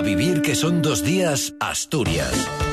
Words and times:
A 0.00 0.02
vivir 0.02 0.40
que 0.40 0.54
son 0.54 0.80
dos 0.80 1.04
días, 1.04 1.52
Asturias. 1.60 2.69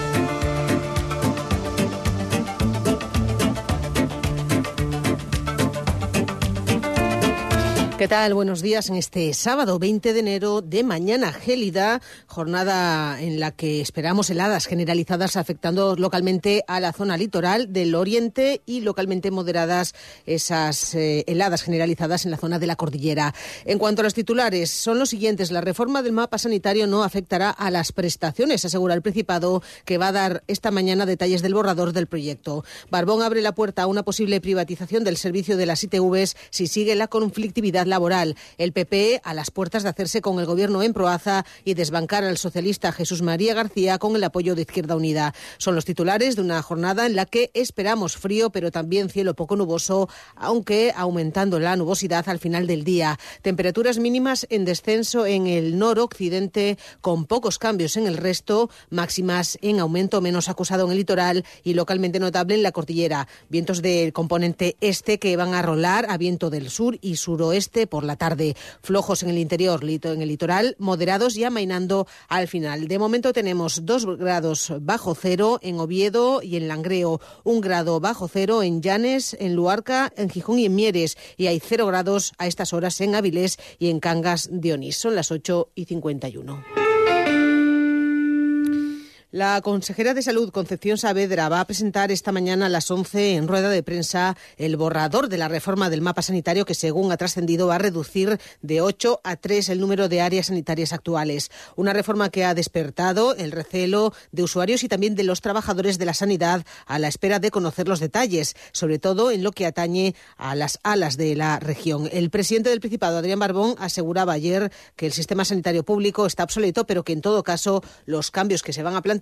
¿Qué 7.98 8.08
tal? 8.08 8.36
Buenos 8.36 8.62
días 8.62 8.90
en 8.90 8.96
este 8.96 9.34
sábado 9.34 9.80
20 9.80 10.14
de 10.14 10.20
enero 10.20 10.62
de 10.62 10.84
mañana 10.84 11.34
gélida, 11.34 12.00
jornada 12.28 13.20
en 13.20 13.40
la 13.40 13.50
que 13.50 13.82
esperamos 13.82 14.30
heladas 14.30 14.68
generalizadas 14.68 15.36
afectando 15.36 15.96
localmente 15.96 16.64
a 16.68 16.80
la 16.80 16.94
zona 16.94 17.18
litoral 17.18 17.74
del 17.74 17.96
oriente 17.96 18.62
y 18.68 18.82
localmente 18.82 19.32
moderadas 19.32 19.96
esas 20.28 20.94
eh, 20.94 21.24
heladas 21.26 21.64
generalizadas 21.64 22.26
en 22.26 22.30
la 22.30 22.38
zona 22.38 22.60
de 22.60 22.68
la 22.68 22.76
cordillera. 22.76 23.34
En 23.66 23.80
cuanto 23.80 24.02
a 24.02 24.04
los 24.04 24.14
titulares, 24.14 24.70
son 24.70 25.00
los 25.00 25.10
siguientes. 25.10 25.50
La 25.50 25.62
reforma 25.62 26.04
del 26.04 26.14
mapa 26.14 26.38
sanitario 26.38 26.86
no 26.86 27.02
afectará 27.02 27.50
a 27.50 27.72
las 27.72 27.94
prestaciones, 27.94 28.64
asegura 28.64 28.94
el 28.94 29.02
Principado, 29.02 29.64
que 29.86 29.98
va 29.98 30.10
a 30.10 30.12
dar 30.12 30.44
esta 30.46 30.70
mañana 30.70 31.08
detalles 31.08 31.42
del 31.42 31.56
borrador 31.56 31.94
del 31.94 32.06
proyecto. 32.06 32.64
Barbón 32.92 33.24
abre 33.24 33.42
la 33.42 33.56
puerta 33.56 33.82
a 33.82 33.88
una 33.88 34.04
posible 34.04 34.40
privatización 34.40 35.04
del 35.04 35.18
servicio 35.18 35.58
de 35.58 35.66
las 35.66 35.84
ITVs 35.84 36.38
si 36.52 36.68
sigue 36.68 36.94
la 36.94 37.08
conflictividad 37.08 37.87
laboral. 37.88 38.36
El 38.58 38.74
PP 38.74 39.22
a 39.24 39.34
las 39.34 39.52
puertas 39.52 39.84
de 39.84 39.90
hacerse 39.90 40.22
con 40.22 40.40
el 40.40 40.46
gobierno 40.46 40.84
en 40.84 40.94
Proaza 40.94 41.46
y 41.64 41.74
desbancar 41.74 42.24
al 42.24 42.38
socialista 42.38 42.92
Jesús 42.92 43.22
María 43.22 43.54
García 43.54 43.98
con 43.98 44.16
el 44.16 44.24
apoyo 44.24 44.56
de 44.56 44.62
Izquierda 44.62 44.96
Unida. 44.96 45.34
Son 45.58 45.76
los 45.76 45.86
titulares 45.86 46.36
de 46.36 46.42
una 46.42 46.62
jornada 46.62 47.06
en 47.06 47.16
la 47.16 47.26
que 47.26 47.52
esperamos 47.54 48.18
frío, 48.18 48.50
pero 48.50 48.72
también 48.72 49.10
cielo 49.10 49.36
poco 49.36 49.56
nuboso, 49.56 50.10
aunque 50.36 50.94
aumentando 50.96 51.60
la 51.60 51.76
nubosidad 51.76 52.28
al 52.30 52.40
final 52.40 52.68
del 52.68 52.84
día. 52.84 53.20
Temperaturas 53.42 54.00
mínimas 54.00 54.48
en 54.50 54.66
descenso 54.66 55.26
en 55.26 55.48
el 55.48 55.78
noroccidente, 55.78 56.78
con 57.02 57.26
pocos 57.26 57.60
cambios 57.60 57.98
en 57.98 58.08
el 58.08 58.18
resto, 58.18 58.70
máximas 58.90 59.58
en 59.62 59.80
aumento 59.80 60.22
menos 60.22 60.50
acusado 60.50 60.86
en 60.86 60.92
el 60.92 60.98
litoral 60.98 61.46
y 61.64 61.74
localmente 61.74 62.20
notable 62.20 62.56
en 62.56 62.64
la 62.64 62.72
cordillera. 62.72 63.28
Vientos 63.50 63.82
del 63.82 64.14
componente 64.14 64.78
este 64.82 65.20
que 65.20 65.38
van 65.38 65.54
a 65.54 65.62
rolar 65.62 66.08
a 66.10 66.18
viento 66.18 66.50
del 66.50 66.70
sur 66.70 66.98
y 67.02 67.18
suroeste 67.18 67.77
por 67.86 68.04
la 68.04 68.16
tarde. 68.16 68.56
Flojos 68.82 69.22
en 69.22 69.30
el 69.30 69.38
interior, 69.38 69.84
en 69.84 70.22
el 70.22 70.30
litoral, 70.30 70.76
moderados 70.80 71.36
y 71.38 71.44
amainando 71.44 72.08
al 72.30 72.48
final. 72.48 72.88
De 72.88 72.98
momento 72.98 73.34
tenemos 73.34 73.86
dos 73.86 74.06
grados 74.18 74.74
bajo 74.80 75.14
cero 75.14 75.60
en 75.62 75.80
Oviedo 75.80 76.42
y 76.42 76.56
en 76.56 76.68
Langreo, 76.68 77.22
un 77.44 77.62
grado 77.62 78.00
bajo 78.00 78.28
cero 78.28 78.64
en 78.64 78.82
Llanes, 78.82 79.36
en 79.40 79.54
Luarca, 79.54 80.12
en 80.16 80.30
Gijón 80.30 80.60
y 80.60 80.66
en 80.66 80.76
Mieres, 80.76 81.18
y 81.36 81.48
hay 81.48 81.60
cero 81.60 81.86
grados 81.86 82.34
a 82.38 82.48
estas 82.48 82.74
horas 82.74 83.00
en 83.02 83.16
Avilés 83.16 83.58
y 83.78 83.90
en 83.90 84.00
Cangas 84.00 84.50
de 84.52 84.74
Onís. 84.74 84.98
Son 84.98 85.16
las 85.16 85.32
8 85.32 85.70
y 85.76 85.86
51. 85.86 86.87
La 89.32 89.60
consejera 89.60 90.14
de 90.14 90.22
Salud, 90.22 90.54
Concepción 90.54 90.98
Saavedra, 90.98 91.50
va 91.50 91.60
a 91.60 91.68
presentar 91.68 92.14
esta 92.14 92.32
mañana 92.32 92.68
a 92.68 92.70
las 92.70 92.90
11 92.90 93.36
en 93.36 93.50
rueda 93.50 93.70
de 93.70 93.84
prensa 93.84 94.38
el 94.56 94.78
borrador 94.78 95.28
de 95.28 95.38
la 95.38 95.50
reforma 95.50 95.90
del 95.90 96.00
mapa 96.00 96.22
sanitario 96.22 96.64
que, 96.64 96.74
según 96.74 97.12
ha 97.12 97.18
trascendido, 97.18 97.68
va 97.68 97.76
a 97.76 97.80
reducir 97.80 98.40
de 98.62 98.80
8 98.80 99.20
a 99.26 99.36
3 99.36 99.68
el 99.68 99.82
número 99.82 100.08
de 100.08 100.22
áreas 100.22 100.46
sanitarias 100.46 100.94
actuales. 100.94 101.52
Una 101.76 101.92
reforma 101.92 102.30
que 102.30 102.46
ha 102.46 102.54
despertado 102.54 103.36
el 103.36 103.52
recelo 103.52 104.14
de 104.32 104.44
usuarios 104.44 104.86
y 104.86 104.88
también 104.88 105.16
de 105.16 105.26
los 105.26 105.42
trabajadores 105.42 105.98
de 105.98 106.06
la 106.06 106.14
sanidad 106.14 106.66
a 106.86 106.98
la 106.98 107.10
espera 107.10 107.40
de 107.40 107.52
conocer 107.52 107.90
los 107.90 108.00
detalles, 108.00 108.56
sobre 108.72 108.98
todo 108.98 109.30
en 109.30 109.44
lo 109.44 109.52
que 109.52 109.66
atañe 109.66 110.16
a 110.38 110.56
las 110.56 110.80
alas 110.84 111.18
de 111.18 111.36
la 111.36 111.60
región. 111.60 112.08
El 112.14 112.30
presidente 112.30 112.70
del 112.70 112.80
Principado, 112.80 113.18
Adrián 113.18 113.40
Barbón, 113.40 113.76
aseguraba 113.78 114.32
ayer 114.32 114.72
que 114.96 115.06
el 115.06 115.12
sistema 115.12 115.44
sanitario 115.44 115.84
público 115.84 116.26
está 116.26 116.46
obsoleto, 116.46 116.88
pero 116.88 117.04
que 117.04 117.12
en 117.12 117.20
todo 117.20 117.44
caso 117.44 117.84
los 118.06 118.32
cambios 118.32 118.64
que 118.64 118.72
se 118.72 118.84
van 118.84 118.96
a 118.96 119.02
plantear 119.02 119.17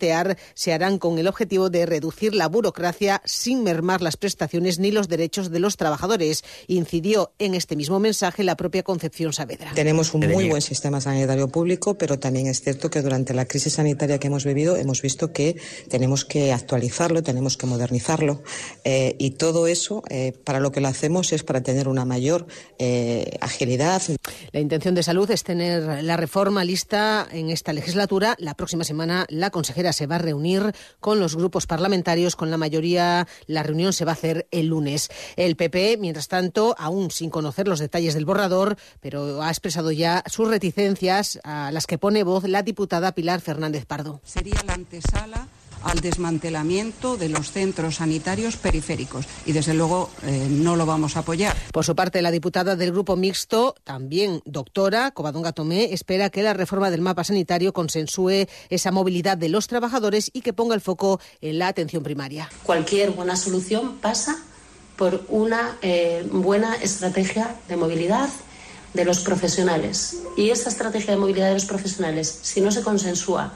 se 0.53 0.73
harán 0.73 0.99
con 0.99 1.17
el 1.19 1.27
objetivo 1.27 1.69
de 1.69 1.85
reducir 1.85 2.35
la 2.35 2.47
burocracia 2.47 3.21
sin 3.25 3.63
mermar 3.63 4.01
las 4.01 4.17
prestaciones 4.17 4.79
ni 4.79 4.91
los 4.91 5.07
derechos 5.07 5.51
de 5.51 5.59
los 5.59 5.77
trabajadores. 5.77 6.43
Incidió 6.67 7.31
en 7.39 7.55
este 7.55 7.75
mismo 7.75 7.99
mensaje 7.99 8.43
la 8.43 8.55
propia 8.55 8.83
Concepción 8.83 9.33
Saavedra. 9.33 9.71
Tenemos 9.75 10.13
un 10.13 10.27
muy 10.27 10.49
buen 10.49 10.61
sistema 10.61 11.01
sanitario 11.01 11.47
público, 11.47 11.97
pero 11.97 12.19
también 12.19 12.47
es 12.47 12.61
cierto 12.61 12.89
que 12.89 13.01
durante 13.01 13.33
la 13.33 13.45
crisis 13.45 13.73
sanitaria 13.73 14.19
que 14.19 14.27
hemos 14.27 14.45
vivido 14.45 14.75
hemos 14.77 15.01
visto 15.01 15.31
que 15.31 15.57
tenemos 15.89 16.25
que 16.25 16.53
actualizarlo, 16.53 17.23
tenemos 17.23 17.57
que 17.57 17.65
modernizarlo 17.65 18.43
eh, 18.83 19.15
y 19.19 19.31
todo 19.31 19.67
eso 19.67 20.03
eh, 20.09 20.33
para 20.43 20.59
lo 20.59 20.71
que 20.71 20.81
lo 20.81 20.87
hacemos 20.87 21.33
es 21.33 21.43
para 21.43 21.61
tener 21.61 21.87
una 21.87 22.05
mayor 22.05 22.47
eh, 22.79 23.37
agilidad. 23.41 24.01
La 24.51 24.59
intención 24.59 24.95
de 24.95 25.03
salud 25.03 25.29
es 25.31 25.43
tener 25.43 26.03
la 26.03 26.17
reforma 26.17 26.63
lista 26.63 27.27
en 27.31 27.49
esta 27.49 27.73
legislatura. 27.73 28.35
La 28.39 28.53
próxima 28.55 28.83
semana 28.83 29.25
la 29.29 29.49
consejera 29.49 29.84
se 29.93 30.07
va 30.07 30.15
a 30.15 30.19
reunir 30.19 30.73
con 30.99 31.19
los 31.19 31.35
grupos 31.35 31.67
parlamentarios. 31.67 32.35
Con 32.35 32.51
la 32.51 32.57
mayoría, 32.57 33.27
la 33.47 33.63
reunión 33.63 33.93
se 33.93 34.05
va 34.05 34.11
a 34.11 34.13
hacer 34.13 34.47
el 34.51 34.67
lunes. 34.67 35.09
El 35.35 35.55
PP, 35.55 35.97
mientras 35.99 36.27
tanto, 36.27 36.75
aún 36.77 37.11
sin 37.11 37.29
conocer 37.29 37.67
los 37.67 37.79
detalles 37.79 38.13
del 38.13 38.25
borrador, 38.25 38.77
pero 39.01 39.41
ha 39.41 39.49
expresado 39.49 39.91
ya 39.91 40.23
sus 40.27 40.47
reticencias 40.47 41.39
a 41.43 41.71
las 41.71 41.87
que 41.87 41.97
pone 41.97 42.23
voz 42.23 42.43
la 42.45 42.63
diputada 42.63 43.13
Pilar 43.13 43.41
Fernández 43.41 43.85
Pardo. 43.85 44.21
Sería 44.23 44.61
la 44.65 44.73
antesala 44.73 45.47
al 45.85 46.01
desmantelamiento 46.01 47.15
de 47.15 47.29
los 47.29 47.51
centros 47.51 47.95
sanitarios 47.95 48.57
periféricos 48.57 49.25
y 49.45 49.53
desde 49.53 49.73
luego 49.73 50.09
eh, 50.23 50.47
no 50.49 50.75
lo 50.75 50.85
vamos 50.85 51.15
a 51.15 51.19
apoyar. 51.19 51.55
Por 51.71 51.85
su 51.85 51.95
parte, 51.95 52.21
la 52.21 52.31
diputada 52.31 52.75
del 52.75 52.91
Grupo 52.91 53.15
Mixto, 53.15 53.75
también 53.83 54.41
doctora 54.45 55.11
Covadonga 55.11 55.53
Tomé, 55.53 55.93
espera 55.93 56.29
que 56.29 56.43
la 56.43 56.53
reforma 56.53 56.91
del 56.91 57.01
mapa 57.01 57.23
sanitario 57.23 57.71
consensúe 57.71 58.47
esa 58.69 58.91
movilidad 58.91 59.37
de 59.37 59.49
los 59.49 59.67
trabajadores 59.67 60.31
y 60.33 60.41
que 60.41 60.53
ponga 60.53 60.75
el 60.75 60.81
foco 60.81 61.21
en 61.39 61.59
la 61.59 61.67
atención 61.67 62.03
primaria. 62.03 62.49
Cualquier 62.63 63.11
buena 63.11 63.35
solución 63.35 63.97
pasa 64.01 64.37
por 64.97 65.25
una 65.29 65.77
eh, 65.81 66.27
buena 66.31 66.75
estrategia 66.75 67.55
de 67.67 67.77
movilidad 67.77 68.29
de 68.93 69.05
los 69.05 69.19
profesionales. 69.19 70.17
Y 70.37 70.49
esa 70.49 70.69
estrategia 70.69 71.13
de 71.13 71.19
movilidad 71.19 71.49
de 71.49 71.55
los 71.55 71.65
profesionales, 71.65 72.39
si 72.41 72.61
no 72.61 72.71
se 72.71 72.81
consensúa 72.81 73.53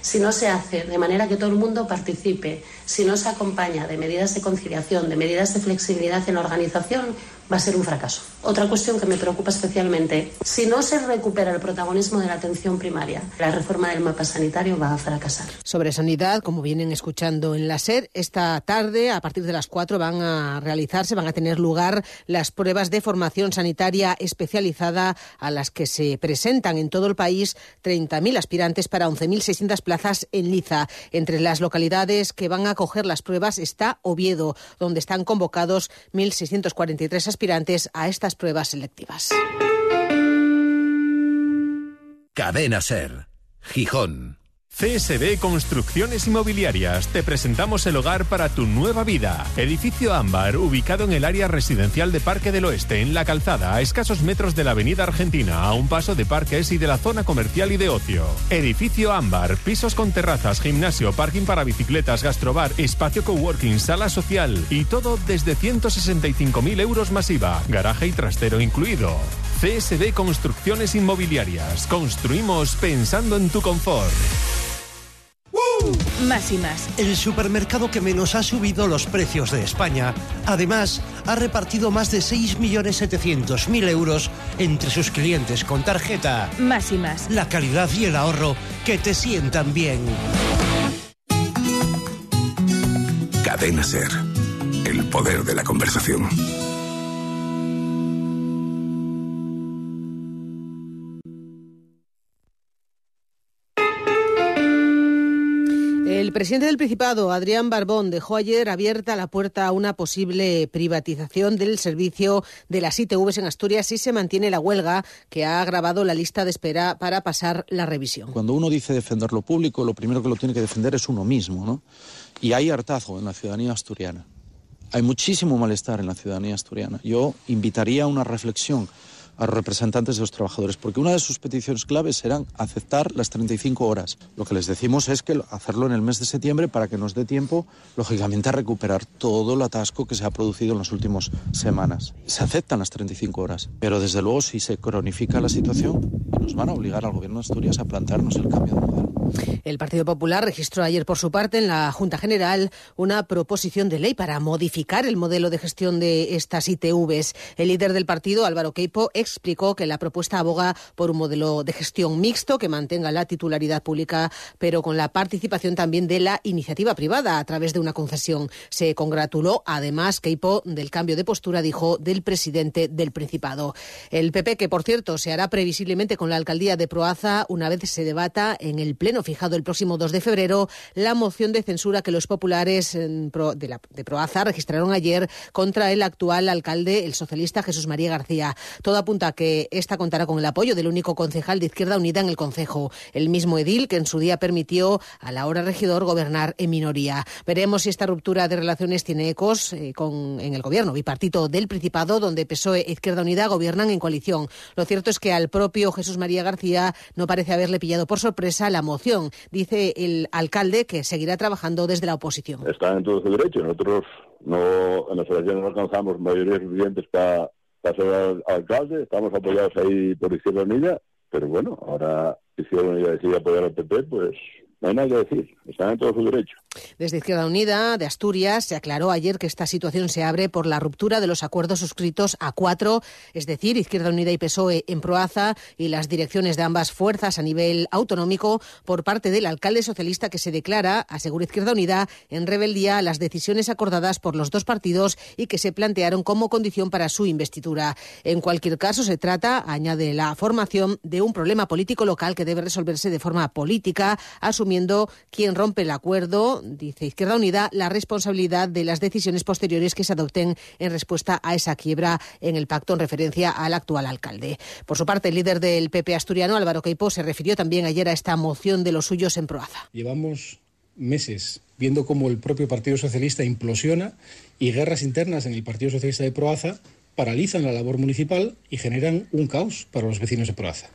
si 0.00 0.18
no 0.18 0.32
se 0.32 0.48
hace 0.48 0.84
de 0.84 0.98
manera 0.98 1.28
que 1.28 1.36
todo 1.36 1.50
el 1.50 1.56
mundo 1.56 1.86
participe, 1.86 2.62
si 2.86 3.04
no 3.04 3.16
se 3.16 3.28
acompaña 3.28 3.86
de 3.86 3.96
medidas 3.96 4.34
de 4.34 4.40
conciliación, 4.40 5.08
de 5.08 5.16
medidas 5.16 5.54
de 5.54 5.60
flexibilidad 5.60 6.26
en 6.28 6.34
la 6.34 6.40
organización, 6.40 7.14
va 7.50 7.56
a 7.56 7.60
ser 7.60 7.76
un 7.76 7.82
fracaso. 7.82 8.22
Otra 8.42 8.68
cuestión 8.68 9.00
que 9.00 9.06
me 9.06 9.16
preocupa 9.16 9.50
especialmente, 9.50 10.32
si 10.44 10.66
no 10.66 10.82
se 10.82 11.04
recupera 11.04 11.52
el 11.52 11.60
protagonismo 11.60 12.20
de 12.20 12.26
la 12.26 12.34
atención 12.34 12.78
primaria, 12.78 13.22
la 13.38 13.50
reforma 13.50 13.88
del 13.88 14.00
mapa 14.00 14.24
sanitario 14.24 14.78
va 14.78 14.94
a 14.94 14.98
fracasar. 14.98 15.48
Sobre 15.64 15.92
sanidad, 15.92 16.42
como 16.42 16.62
vienen 16.62 16.92
escuchando 16.92 17.54
en 17.54 17.66
la 17.66 17.78
SER, 17.78 18.08
esta 18.14 18.60
tarde, 18.60 19.10
a 19.10 19.20
partir 19.20 19.44
de 19.44 19.52
las 19.52 19.66
4, 19.66 19.98
van 19.98 20.22
a 20.22 20.60
realizarse, 20.60 21.14
van 21.14 21.26
a 21.26 21.32
tener 21.32 21.58
lugar 21.58 22.04
las 22.26 22.50
pruebas 22.50 22.90
de 22.90 23.00
formación 23.00 23.52
sanitaria 23.52 24.16
especializada 24.18 25.16
a 25.38 25.50
las 25.50 25.70
que 25.70 25.86
se 25.86 26.18
presentan 26.18 26.78
en 26.78 26.88
todo 26.88 27.06
el 27.06 27.16
país 27.16 27.56
30.000 27.82 28.38
aspirantes 28.38 28.88
para 28.88 29.08
11.600 29.08 29.82
plazas 29.82 30.28
en 30.32 30.50
Liza. 30.50 30.88
Entre 31.10 31.40
las 31.40 31.60
localidades 31.60 32.32
que 32.32 32.48
van 32.48 32.66
a 32.66 32.70
acoger 32.70 33.06
las 33.06 33.22
pruebas 33.22 33.58
está 33.58 33.98
Oviedo, 34.02 34.56
donde 34.78 35.00
están 35.00 35.24
convocados 35.24 35.90
1.643 36.12 37.26
aspirantes 37.26 37.39
aspirantes 37.40 37.88
a 37.94 38.06
estas 38.06 38.36
pruebas 38.36 38.68
selectivas. 38.68 39.30
Cadena 42.34 42.82
Ser, 42.82 43.28
Gijón. 43.62 44.39
CSD 44.80 45.38
Construcciones 45.38 46.26
Inmobiliarias. 46.26 47.08
Te 47.08 47.22
presentamos 47.22 47.86
el 47.86 47.96
hogar 47.96 48.24
para 48.24 48.48
tu 48.48 48.64
nueva 48.64 49.04
vida. 49.04 49.44
Edificio 49.58 50.14
Ámbar, 50.14 50.56
ubicado 50.56 51.04
en 51.04 51.12
el 51.12 51.26
área 51.26 51.48
residencial 51.48 52.12
de 52.12 52.20
Parque 52.20 52.50
del 52.50 52.64
Oeste, 52.64 53.02
en 53.02 53.12
la 53.12 53.26
calzada, 53.26 53.74
a 53.74 53.82
escasos 53.82 54.22
metros 54.22 54.54
de 54.54 54.64
la 54.64 54.70
Avenida 54.70 55.02
Argentina, 55.02 55.64
a 55.64 55.74
un 55.74 55.86
paso 55.86 56.14
de 56.14 56.24
parques 56.24 56.72
y 56.72 56.78
de 56.78 56.86
la 56.86 56.96
zona 56.96 57.24
comercial 57.24 57.72
y 57.72 57.76
de 57.76 57.90
ocio. 57.90 58.24
Edificio 58.48 59.12
Ámbar, 59.12 59.58
pisos 59.58 59.94
con 59.94 60.12
terrazas, 60.12 60.62
gimnasio, 60.62 61.12
parking 61.12 61.44
para 61.44 61.64
bicicletas, 61.64 62.22
gastrobar, 62.22 62.72
espacio 62.78 63.22
coworking, 63.22 63.80
sala 63.80 64.08
social 64.08 64.64
y 64.70 64.86
todo 64.86 65.18
desde 65.26 65.56
165.000 65.56 66.80
euros 66.80 67.10
masiva, 67.10 67.62
garaje 67.68 68.06
y 68.06 68.12
trastero 68.12 68.62
incluido. 68.62 69.14
CSD 69.60 70.14
Construcciones 70.14 70.94
Inmobiliarias. 70.94 71.86
Construimos 71.86 72.76
pensando 72.76 73.36
en 73.36 73.50
tu 73.50 73.60
confort. 73.60 74.10
Más 76.28 76.52
y 76.52 76.58
más. 76.58 76.88
El 76.98 77.16
supermercado 77.16 77.90
que 77.90 78.00
menos 78.00 78.34
ha 78.34 78.42
subido 78.42 78.86
los 78.86 79.06
precios 79.06 79.50
de 79.50 79.62
España. 79.62 80.14
Además, 80.46 81.00
ha 81.26 81.34
repartido 81.34 81.90
más 81.90 82.10
de 82.10 82.18
6.700.000 82.18 83.88
euros 83.88 84.30
entre 84.58 84.90
sus 84.90 85.10
clientes 85.10 85.64
con 85.64 85.82
tarjeta. 85.82 86.50
Más 86.58 86.92
y 86.92 86.98
más. 86.98 87.30
La 87.30 87.48
calidad 87.48 87.88
y 87.92 88.04
el 88.04 88.16
ahorro 88.16 88.56
que 88.84 88.98
te 88.98 89.14
sientan 89.14 89.72
bien. 89.72 90.00
Cadena 93.44 93.82
Ser. 93.82 94.10
El 94.84 95.04
poder 95.04 95.44
de 95.44 95.54
la 95.54 95.64
conversación. 95.64 96.28
El 106.20 106.34
presidente 106.34 106.66
del 106.66 106.76
Principado, 106.76 107.32
Adrián 107.32 107.70
Barbón, 107.70 108.10
dejó 108.10 108.36
ayer 108.36 108.68
abierta 108.68 109.16
la 109.16 109.26
puerta 109.26 109.66
a 109.66 109.72
una 109.72 109.94
posible 109.94 110.68
privatización 110.68 111.56
del 111.56 111.78
servicio 111.78 112.44
de 112.68 112.82
las 112.82 113.00
ITVs 113.00 113.38
en 113.38 113.46
Asturias 113.46 113.86
si 113.86 113.96
se 113.96 114.12
mantiene 114.12 114.50
la 114.50 114.60
huelga 114.60 115.02
que 115.30 115.46
ha 115.46 115.62
agravado 115.62 116.04
la 116.04 116.12
lista 116.12 116.44
de 116.44 116.50
espera 116.50 116.98
para 116.98 117.22
pasar 117.22 117.64
la 117.70 117.86
revisión. 117.86 118.32
Cuando 118.32 118.52
uno 118.52 118.68
dice 118.68 118.92
defender 118.92 119.32
lo 119.32 119.40
público, 119.40 119.82
lo 119.82 119.94
primero 119.94 120.22
que 120.22 120.28
lo 120.28 120.36
tiene 120.36 120.52
que 120.52 120.60
defender 120.60 120.94
es 120.94 121.08
uno 121.08 121.24
mismo, 121.24 121.64
¿no? 121.64 121.80
Y 122.42 122.52
hay 122.52 122.68
hartazgo 122.68 123.18
en 123.18 123.24
la 123.24 123.32
ciudadanía 123.32 123.72
asturiana. 123.72 124.26
Hay 124.92 125.00
muchísimo 125.00 125.56
malestar 125.56 126.00
en 126.00 126.06
la 126.06 126.14
ciudadanía 126.14 126.54
asturiana. 126.54 127.00
Yo 127.02 127.32
invitaría 127.48 128.04
a 128.04 128.08
una 128.08 128.24
reflexión 128.24 128.90
a 129.40 129.46
los 129.46 129.54
representantes 129.54 130.16
de 130.16 130.20
los 130.20 130.30
trabajadores, 130.30 130.76
porque 130.76 131.00
una 131.00 131.12
de 131.12 131.18
sus 131.18 131.38
peticiones 131.38 131.86
claves 131.86 132.24
eran 132.24 132.46
aceptar 132.56 133.12
las 133.16 133.30
35 133.30 133.86
horas. 133.86 134.18
Lo 134.36 134.44
que 134.44 134.54
les 134.54 134.66
decimos 134.66 135.08
es 135.08 135.22
que 135.22 135.40
hacerlo 135.50 135.86
en 135.86 135.92
el 135.92 136.02
mes 136.02 136.20
de 136.20 136.26
septiembre 136.26 136.68
para 136.68 136.88
que 136.88 136.98
nos 136.98 137.14
dé 137.14 137.24
tiempo, 137.24 137.66
lógicamente, 137.96 138.50
a 138.50 138.52
recuperar 138.52 139.06
todo 139.06 139.54
el 139.54 139.62
atasco 139.62 140.06
que 140.06 140.14
se 140.14 140.24
ha 140.24 140.30
producido 140.30 140.72
en 140.72 140.78
las 140.78 140.92
últimas 140.92 141.30
semanas. 141.52 142.14
Se 142.26 142.44
aceptan 142.44 142.80
las 142.80 142.90
35 142.90 143.40
horas, 143.40 143.70
pero 143.80 143.98
desde 143.98 144.22
luego 144.22 144.42
si 144.42 144.60
se 144.60 144.76
cronifica 144.76 145.40
la 145.40 145.48
situación, 145.48 146.10
nos 146.38 146.54
van 146.54 146.68
a 146.68 146.74
obligar 146.74 147.04
al 147.06 147.12
Gobierno 147.12 147.38
de 147.38 147.40
Asturias 147.40 147.78
a 147.78 147.86
plantearnos 147.86 148.36
el 148.36 148.48
cambio 148.48 148.74
de 148.74 148.80
modelo. 148.80 149.09
El 149.64 149.78
Partido 149.78 150.04
Popular 150.04 150.44
registró 150.44 150.82
ayer 150.82 151.04
por 151.04 151.18
su 151.18 151.30
parte 151.30 151.58
en 151.58 151.66
la 151.66 151.92
Junta 151.92 152.16
General 152.16 152.70
una 152.96 153.24
proposición 153.24 153.88
de 153.88 153.98
ley 153.98 154.14
para 154.14 154.40
modificar 154.40 155.04
el 155.06 155.16
modelo 155.16 155.50
de 155.50 155.58
gestión 155.58 156.00
de 156.00 156.36
estas 156.36 156.68
ITVs. 156.68 157.34
El 157.56 157.68
líder 157.68 157.92
del 157.92 158.06
partido, 158.06 158.46
Álvaro 158.46 158.72
Queipo, 158.72 159.10
explicó 159.14 159.74
que 159.74 159.86
la 159.86 159.98
propuesta 159.98 160.38
aboga 160.38 160.76
por 160.94 161.10
un 161.10 161.18
modelo 161.18 161.64
de 161.64 161.72
gestión 161.72 162.20
mixto 162.20 162.58
que 162.58 162.68
mantenga 162.68 163.12
la 163.12 163.26
titularidad 163.26 163.82
pública, 163.82 164.30
pero 164.58 164.82
con 164.82 164.96
la 164.96 165.12
participación 165.12 165.74
también 165.74 166.06
de 166.06 166.20
la 166.20 166.40
iniciativa 166.44 166.94
privada 166.94 167.38
a 167.38 167.44
través 167.44 167.72
de 167.72 167.80
una 167.80 167.92
concesión. 167.92 168.48
Se 168.68 168.94
congratuló, 168.94 169.62
además, 169.66 170.20
Queipo, 170.20 170.62
del 170.64 170.90
cambio 170.90 171.16
de 171.16 171.24
postura, 171.24 171.62
dijo, 171.62 171.98
del 171.98 172.22
presidente 172.22 172.88
del 172.88 173.12
Principado. 173.12 173.74
El 174.10 174.32
PP, 174.32 174.56
que 174.56 174.68
por 174.68 174.82
cierto 174.82 175.18
se 175.18 175.32
hará 175.32 175.48
previsiblemente 175.48 176.16
con 176.16 176.30
la 176.30 176.36
alcaldía 176.36 176.76
de 176.76 176.88
Proaza 176.88 177.46
una 177.48 177.68
vez 177.68 177.80
se 177.84 178.04
debata 178.04 178.56
en 178.58 178.78
el 178.78 178.94
Pleno 178.94 179.19
fijado 179.22 179.56
el 179.56 179.62
próximo 179.62 179.98
2 179.98 180.12
de 180.12 180.20
febrero 180.20 180.68
la 180.94 181.14
moción 181.14 181.52
de 181.52 181.62
censura 181.62 182.02
que 182.02 182.10
los 182.10 182.26
populares 182.26 182.92
de, 182.92 184.04
Proaza 184.04 184.44
registraron 184.44 184.92
ayer 184.92 185.28
contra 185.52 185.92
el 185.92 186.02
actual 186.02 186.48
alcalde, 186.48 187.04
el 187.04 187.14
socialista 187.14 187.62
Jesús 187.62 187.86
María 187.86 188.10
García. 188.10 188.56
Todo 188.82 188.96
apunta 188.96 189.28
a 189.28 189.32
que 189.32 189.68
esta 189.70 189.96
contará 189.96 190.26
con 190.26 190.38
el 190.38 190.46
apoyo 190.46 190.74
del 190.74 190.88
único 190.88 191.14
concejal 191.14 191.60
de 191.60 191.66
Izquierda 191.66 191.96
Unida 191.96 192.20
en 192.20 192.28
el 192.28 192.36
Concejo, 192.36 192.90
el 193.12 193.28
mismo 193.28 193.58
edil 193.58 193.88
que 193.88 193.96
en 193.96 194.06
su 194.06 194.18
día 194.18 194.38
permitió 194.38 195.00
a 195.20 195.32
la 195.32 195.46
hora 195.46 195.62
regidor 195.62 196.04
gobernar 196.04 196.54
en 196.58 196.70
minoría. 196.70 197.26
Veremos 197.46 197.82
si 197.82 197.90
esta 197.90 198.06
ruptura 198.06 198.48
de 198.48 198.56
relaciones 198.56 199.04
tiene 199.04 199.28
ecos 199.28 199.72
eh, 199.72 199.92
con, 199.94 200.40
en 200.40 200.54
el 200.54 200.62
gobierno 200.62 200.92
bipartito 200.92 201.48
del 201.48 201.68
Principado, 201.68 202.20
donde 202.20 202.46
PSOE 202.46 202.80
e 202.80 202.92
Izquierda 202.92 203.22
Unida 203.22 203.46
gobiernan 203.46 203.90
en 203.90 203.98
coalición. 203.98 204.48
Lo 204.76 204.84
cierto 204.84 205.10
es 205.10 205.18
que 205.18 205.32
al 205.32 205.48
propio 205.48 205.92
Jesús 205.92 206.18
María 206.18 206.42
García 206.42 206.94
no 207.14 207.26
parece 207.26 207.52
haberle 207.52 207.78
pillado 207.78 208.06
por 208.06 208.18
sorpresa 208.18 208.70
la 208.70 208.82
moción 208.82 209.09
Dice 209.50 209.92
el 209.96 210.28
alcalde 210.32 210.86
que 210.86 211.04
seguirá 211.04 211.36
trabajando 211.36 211.86
desde 211.86 212.06
la 212.06 212.14
oposición. 212.14 212.66
Están 212.68 212.98
en 212.98 213.04
todo 213.04 213.22
su 213.22 213.30
derecho. 213.30 213.60
Nosotros 213.60 214.04
no, 214.40 215.10
en 215.10 215.16
las 215.16 215.28
elecciones 215.28 215.62
no 215.62 215.68
alcanzamos 215.68 216.20
mayorías 216.20 216.60
suficientes 216.60 217.06
para, 217.10 217.50
ser 217.82 218.42
alcalde. 218.46 219.02
Estamos 219.02 219.32
apoyados 219.34 219.72
ahí 219.76 220.14
por 220.14 220.32
Izquierda 220.32 220.62
Unida. 220.62 221.00
Pero 221.30 221.46
bueno, 221.46 221.78
ahora 221.86 222.38
Izquierda 222.56 222.88
Unida 222.88 223.12
decide 223.12 223.36
apoyar 223.36 223.64
al 223.64 223.72
PP, 223.72 224.02
pues 224.04 224.36
no 224.80 224.88
hay 224.88 224.94
nada 224.94 225.08
que 225.08 225.16
decir, 225.16 225.56
están 225.66 225.90
en 225.90 225.98
todo 225.98 226.12
su 226.14 226.24
derecho. 226.24 226.56
Desde 226.98 227.18
Izquierda 227.18 227.46
Unida 227.46 227.98
de 227.98 228.06
Asturias 228.06 228.64
se 228.64 228.76
aclaró 228.76 229.10
ayer 229.10 229.38
que 229.38 229.48
esta 229.48 229.66
situación 229.66 230.08
se 230.08 230.22
abre 230.22 230.48
por 230.48 230.66
la 230.66 230.78
ruptura 230.78 231.20
de 231.20 231.26
los 231.26 231.42
acuerdos 231.42 231.80
suscritos 231.80 232.36
a 232.38 232.52
cuatro, 232.52 233.02
es 233.34 233.46
decir, 233.46 233.76
Izquierda 233.76 234.10
Unida 234.10 234.30
y 234.30 234.38
PSOE 234.38 234.84
en 234.86 235.00
Proaza 235.00 235.56
y 235.76 235.88
las 235.88 236.08
direcciones 236.08 236.56
de 236.56 236.62
ambas 236.62 236.92
fuerzas 236.92 237.38
a 237.38 237.42
nivel 237.42 237.88
autonómico 237.90 238.62
por 238.84 239.02
parte 239.02 239.32
del 239.32 239.46
alcalde 239.46 239.82
socialista 239.82 240.30
que 240.30 240.38
se 240.38 240.52
declara, 240.52 241.00
asegura 241.08 241.44
Izquierda 241.44 241.72
Unida, 241.72 242.08
en 242.28 242.46
rebeldía 242.46 242.98
a 242.98 243.02
las 243.02 243.18
decisiones 243.18 243.68
acordadas 243.68 244.20
por 244.20 244.36
los 244.36 244.50
dos 244.50 244.64
partidos 244.64 245.18
y 245.36 245.48
que 245.48 245.58
se 245.58 245.72
plantearon 245.72 246.22
como 246.22 246.48
condición 246.48 246.90
para 246.90 247.08
su 247.08 247.26
investidura. 247.26 247.96
En 248.22 248.40
cualquier 248.40 248.78
caso, 248.78 249.02
se 249.02 249.18
trata, 249.18 249.64
añade 249.66 250.14
la 250.14 250.36
formación, 250.36 251.00
de 251.02 251.20
un 251.20 251.32
problema 251.32 251.66
político 251.66 252.04
local 252.04 252.36
que 252.36 252.44
debe 252.44 252.60
resolverse 252.60 253.10
de 253.10 253.18
forma 253.18 253.48
política, 253.48 254.18
asumiendo 254.40 255.10
quien 255.30 255.56
rompe 255.56 255.82
el 255.82 255.90
acuerdo, 255.90 256.59
dice 256.62 257.06
Izquierda 257.06 257.36
Unida, 257.36 257.68
la 257.72 257.88
responsabilidad 257.88 258.68
de 258.68 258.84
las 258.84 259.00
decisiones 259.00 259.44
posteriores 259.44 259.94
que 259.94 260.04
se 260.04 260.12
adopten 260.12 260.56
en 260.78 260.90
respuesta 260.90 261.40
a 261.42 261.54
esa 261.54 261.76
quiebra 261.76 262.20
en 262.40 262.56
el 262.56 262.66
pacto 262.66 262.92
en 262.94 263.00
referencia 263.00 263.50
al 263.50 263.74
actual 263.74 264.06
alcalde. 264.06 264.58
Por 264.86 264.96
su 264.96 265.06
parte, 265.06 265.28
el 265.28 265.34
líder 265.34 265.60
del 265.60 265.90
PP 265.90 266.14
asturiano, 266.14 266.56
Álvaro 266.56 266.82
Queipo, 266.82 267.10
se 267.10 267.22
refirió 267.22 267.56
también 267.56 267.86
ayer 267.86 268.08
a 268.08 268.12
esta 268.12 268.36
moción 268.36 268.84
de 268.84 268.92
los 268.92 269.06
suyos 269.06 269.36
en 269.36 269.46
Proaza. 269.46 269.88
Llevamos 269.92 270.60
meses 270.96 271.60
viendo 271.78 272.04
cómo 272.04 272.28
el 272.28 272.38
propio 272.38 272.68
Partido 272.68 272.96
Socialista 272.96 273.42
implosiona 273.42 274.12
y 274.58 274.72
guerras 274.72 275.02
internas 275.02 275.46
en 275.46 275.54
el 275.54 275.62
Partido 275.62 275.90
Socialista 275.90 276.24
de 276.24 276.32
Proaza 276.32 276.80
paralizan 277.16 277.62
la 277.62 277.72
labor 277.72 277.98
municipal 277.98 278.56
y 278.68 278.76
generan 278.76 279.28
un 279.32 279.46
caos 279.46 279.86
para 279.90 280.06
los 280.06 280.20
vecinos 280.20 280.46
de 280.46 280.54
Proaza. 280.54 280.90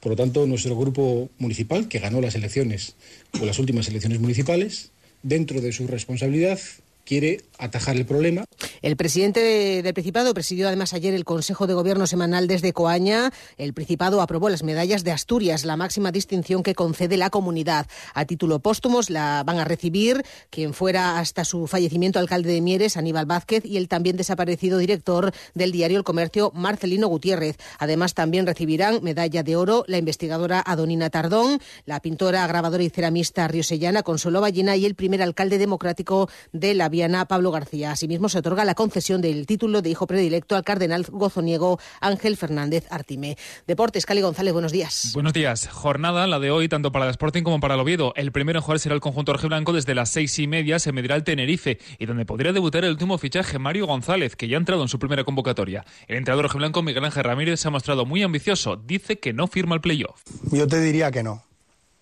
Por 0.00 0.10
lo 0.10 0.16
tanto, 0.16 0.46
nuestro 0.46 0.76
grupo 0.76 1.30
municipal, 1.38 1.86
que 1.86 2.00
ganó 2.00 2.20
las 2.20 2.34
elecciones 2.34 2.96
o 3.40 3.44
las 3.44 3.58
últimas 3.60 3.88
elecciones 3.88 4.18
municipales, 4.18 4.90
dentro 5.22 5.60
de 5.60 5.72
su 5.72 5.86
responsabilidad, 5.86 6.58
quiere 7.04 7.40
atajar 7.58 7.96
el 7.96 8.06
problema. 8.06 8.44
El 8.82 8.96
presidente 8.96 9.80
del 9.80 9.94
Principado 9.94 10.34
presidió 10.34 10.66
además 10.66 10.92
ayer 10.92 11.14
el 11.14 11.24
Consejo 11.24 11.68
de 11.68 11.74
Gobierno 11.74 12.08
semanal 12.08 12.48
desde 12.48 12.72
Coaña. 12.72 13.32
El 13.56 13.74
Principado 13.74 14.20
aprobó 14.20 14.48
las 14.48 14.64
medallas 14.64 15.04
de 15.04 15.12
Asturias, 15.12 15.64
la 15.64 15.76
máxima 15.76 16.10
distinción 16.10 16.64
que 16.64 16.74
concede 16.74 17.16
la 17.16 17.30
comunidad. 17.30 17.86
A 18.12 18.24
título 18.24 18.58
póstumo 18.58 18.98
la 19.08 19.44
van 19.46 19.60
a 19.60 19.64
recibir 19.64 20.24
quien 20.50 20.74
fuera 20.74 21.20
hasta 21.20 21.44
su 21.44 21.68
fallecimiento 21.68 22.18
alcalde 22.18 22.52
de 22.52 22.60
Mieres, 22.60 22.96
Aníbal 22.96 23.24
Vázquez, 23.24 23.64
y 23.64 23.76
el 23.76 23.86
también 23.86 24.16
desaparecido 24.16 24.78
director 24.78 25.32
del 25.54 25.70
diario 25.70 25.98
El 25.98 26.04
Comercio, 26.04 26.50
Marcelino 26.52 27.06
Gutiérrez. 27.06 27.58
Además, 27.78 28.14
también 28.14 28.46
recibirán 28.46 28.98
medalla 29.04 29.44
de 29.44 29.54
oro 29.54 29.84
la 29.86 29.98
investigadora 29.98 30.60
Adonina 30.66 31.08
Tardón, 31.08 31.60
la 31.86 32.00
pintora, 32.00 32.44
grabadora 32.48 32.82
y 32.82 32.90
ceramista 32.90 33.46
riosellana 33.46 34.02
Consuelo 34.02 34.40
Ballina 34.40 34.74
y 34.74 34.86
el 34.86 34.96
primer 34.96 35.22
alcalde 35.22 35.58
democrático 35.58 36.28
de 36.52 36.74
la 36.74 36.88
Viana, 36.88 37.26
Pablo 37.26 37.52
García. 37.52 37.92
Asimismo, 37.92 38.28
se 38.28 38.38
otorga 38.38 38.64
la 38.64 38.71
concesión 38.74 39.20
del 39.20 39.46
título 39.46 39.82
de 39.82 39.90
hijo 39.90 40.06
predilecto 40.06 40.56
al 40.56 40.64
cardenal 40.64 41.04
gozoniego 41.10 41.78
Ángel 42.00 42.36
Fernández 42.36 42.86
Artime. 42.90 43.36
Deportes, 43.66 44.06
Cali 44.06 44.20
González, 44.20 44.52
buenos 44.52 44.72
días. 44.72 45.10
Buenos 45.14 45.32
días. 45.32 45.68
Jornada, 45.68 46.26
la 46.26 46.38
de 46.38 46.50
hoy, 46.50 46.68
tanto 46.68 46.92
para 46.92 47.06
el 47.06 47.10
Sporting 47.10 47.42
como 47.42 47.60
para 47.60 47.74
el 47.74 47.80
Oviedo. 47.80 48.12
El 48.16 48.32
primero 48.32 48.58
en 48.58 48.62
jugar 48.62 48.78
será 48.78 48.94
el 48.94 49.00
conjunto 49.00 49.32
rojiblanco 49.32 49.72
desde 49.72 49.94
las 49.94 50.10
seis 50.10 50.38
y 50.38 50.46
media, 50.46 50.78
se 50.78 50.92
medirá 50.92 51.16
el 51.16 51.24
Tenerife, 51.24 51.78
y 51.98 52.06
donde 52.06 52.24
podría 52.24 52.52
debutar 52.52 52.84
el 52.84 52.90
último 52.90 53.18
fichaje, 53.18 53.58
Mario 53.58 53.86
González, 53.86 54.36
que 54.36 54.48
ya 54.48 54.56
ha 54.56 54.60
entrado 54.60 54.82
en 54.82 54.88
su 54.88 54.98
primera 54.98 55.24
convocatoria. 55.24 55.84
El 56.08 56.16
entrenador 56.16 56.44
rojiblanco, 56.46 56.82
Miguel 56.82 57.04
Ángel 57.04 57.24
Ramírez, 57.24 57.60
se 57.60 57.68
ha 57.68 57.70
mostrado 57.70 58.06
muy 58.06 58.22
ambicioso. 58.22 58.76
Dice 58.76 59.18
que 59.18 59.32
no 59.32 59.46
firma 59.46 59.74
el 59.74 59.80
playoff. 59.80 60.22
Yo 60.50 60.66
te 60.66 60.80
diría 60.80 61.10
que 61.10 61.22
no. 61.22 61.44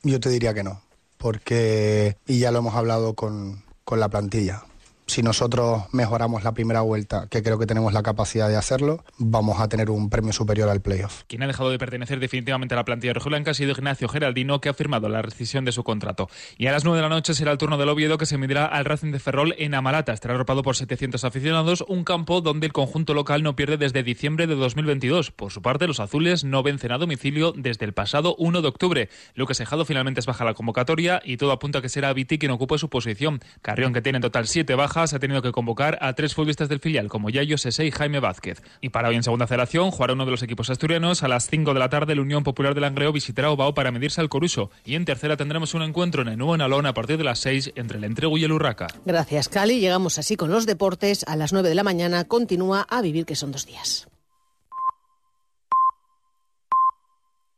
Yo 0.03 0.21
te 0.21 0.31
diría 0.31 0.55
que 0.55 0.63
no. 0.63 0.83
Porque, 1.19 2.17
y 2.27 2.39
ya 2.39 2.51
lo 2.51 2.61
hemos 2.61 2.75
hablado 2.75 3.15
con, 3.15 3.63
con 3.85 4.01
la 4.01 4.09
plantilla, 4.09 4.65
si 5.11 5.23
nosotros 5.23 5.83
mejoramos 5.93 6.45
la 6.45 6.53
primera 6.53 6.83
vuelta, 6.83 7.27
que 7.29 7.43
creo 7.43 7.59
que 7.59 7.67
tenemos 7.67 7.93
la 7.93 8.03
capacidad 8.03 8.49
de 8.49 8.57
hacerlo, 8.57 9.05
vamos 9.19 9.61
a 9.61 9.69
tener 9.69 9.91
un 9.91 10.09
premio 10.09 10.33
superior 10.33 10.69
al 10.69 10.81
playoff. 10.81 11.25
Quien 11.27 11.43
ha 11.43 11.49
dejado 11.49 11.71
de 11.71 11.79
pertenecer 11.79 12.21
definitivamente 12.21 12.75
a 12.75 12.77
la 12.77 12.85
plantilla 12.85 13.13
rojiblanca 13.13 13.51
ha 13.51 13.55
sido 13.55 13.73
Ignacio 13.73 14.09
Geraldino, 14.09 14.61
que 14.61 14.69
ha 14.69 14.75
firmado 14.75 15.09
la 15.09 15.21
rescisión 15.21 15.65
de 15.65 15.73
su 15.73 15.83
contrato. 15.83 16.29
Y 16.57 16.69
a 16.69 16.73
las 16.73 16.85
9 16.85 16.99
de 16.99 17.03
la 17.03 17.09
noche 17.09 17.35
será 17.35 17.51
el 17.51 17.59
turno 17.59 17.77
del 17.77 17.89
Oviedo, 17.89 18.19
que 18.19 18.27
se 18.27 18.39
medirá 18.39 18.67
al 18.67 18.85
Racing 18.85 19.11
de 19.11 19.19
Ferrol 19.19 19.55
en 19.59 19.75
Amalata. 19.75 20.13
Estará 20.13 20.35
arropado 20.35 20.63
por 20.63 20.77
700 20.77 21.25
aficionados, 21.25 21.85
un 21.89 22.05
campo 22.05 22.41
donde 22.41 22.67
el 22.67 22.73
conjunto 22.73 23.13
local 23.13 23.43
no 23.43 23.57
pierde 23.57 23.79
desde 23.79 24.05
diciembre 24.05 24.47
de 24.47 24.55
2022. 24.55 25.33
Por 25.33 25.51
su 25.51 25.61
parte, 25.61 25.89
los 25.89 25.99
azules 25.99 26.45
no 26.45 26.63
vencen 26.63 26.93
a 26.93 26.99
domicilio 26.99 27.53
desde 27.57 27.85
el 27.85 27.95
pasado 27.95 28.37
1 28.39 28.63
de 28.63 28.69
octubre. 28.69 29.09
Lucas 29.35 29.57
Sejado 29.57 29.85
finalmente 29.85 30.21
es 30.21 30.27
baja 30.27 30.45
la 30.45 30.55
convocatoria 30.55 31.21
y 31.25 31.37
todo 31.37 31.51
apunta 31.51 31.81
a 31.81 31.83
que 31.83 31.89
será 31.89 32.13
Viti 32.13 32.39
quien 32.39 32.53
ocupe 32.53 32.79
su 32.79 32.89
posición. 32.89 33.41
Carrión, 33.61 33.93
que 33.93 34.03
tiene 34.03 34.19
en 34.19 34.23
total 34.23 34.47
7 34.47 34.75
bajas, 34.77 35.00
ha 35.01 35.19
tenido 35.19 35.43
que 35.43 35.53
convocar 35.53 35.99
a 36.01 36.13
tres 36.13 36.35
futbolistas 36.35 36.69
del 36.69 36.81
filial, 36.81 37.09
como 37.09 37.31
Yayo 37.31 37.57
Sese 37.57 37.87
y 37.87 37.91
Jaime 37.91 38.21
Vázquez. 38.21 38.63
Y 38.81 38.91
para 38.91 39.09
hoy 39.09 39.17
en 39.17 39.23
segunda 39.23 39.47
federación, 39.47 39.91
jugará 39.91 40.13
uno 40.13 40.27
de 40.27 40.31
los 40.31 40.43
equipos 40.43 40.69
asturianos. 40.69 41.23
A 41.23 41.29
las 41.29 41.49
5 41.49 41.73
de 41.73 41.81
la 41.81 41.89
tarde, 41.89 42.15
la 42.15 42.23
Unión 42.23 42.45
Popular 42.45 42.75
del 42.75 42.83
Langreo 42.83 43.13
visitará 43.13 43.51
Obao 43.51 43.75
para 43.75 43.91
medirse 43.91 44.21
al 44.21 44.29
Coruso. 44.29 44.71
Y 44.85 44.95
en 44.95 45.07
tercera 45.07 45.37
tendremos 45.37 45.73
un 45.75 45.83
encuentro 45.83 46.23
en 46.23 46.29
el 46.29 46.39
nuevo 46.39 46.57
Nalón 46.57 46.87
a 46.87 46.95
partir 46.95 47.17
de 47.17 47.25
las 47.25 47.39
6 47.39 47.73
entre 47.77 47.99
el 47.99 48.05
Entrego 48.05 48.37
y 48.37 48.45
el 48.45 48.53
Urraca. 48.53 48.89
Gracias, 49.07 49.49
Cali. 49.49 49.81
Llegamos 49.81 50.19
así 50.19 50.37
con 50.37 50.51
los 50.51 50.67
deportes. 50.67 51.25
A 51.27 51.37
las 51.37 51.53
9 51.53 51.69
de 51.69 51.75
la 51.75 51.83
mañana 51.83 52.25
continúa 52.25 52.87
a 52.89 53.01
vivir 53.01 53.25
que 53.25 53.37
son 53.37 53.53
dos 53.53 53.67
días. 53.67 54.10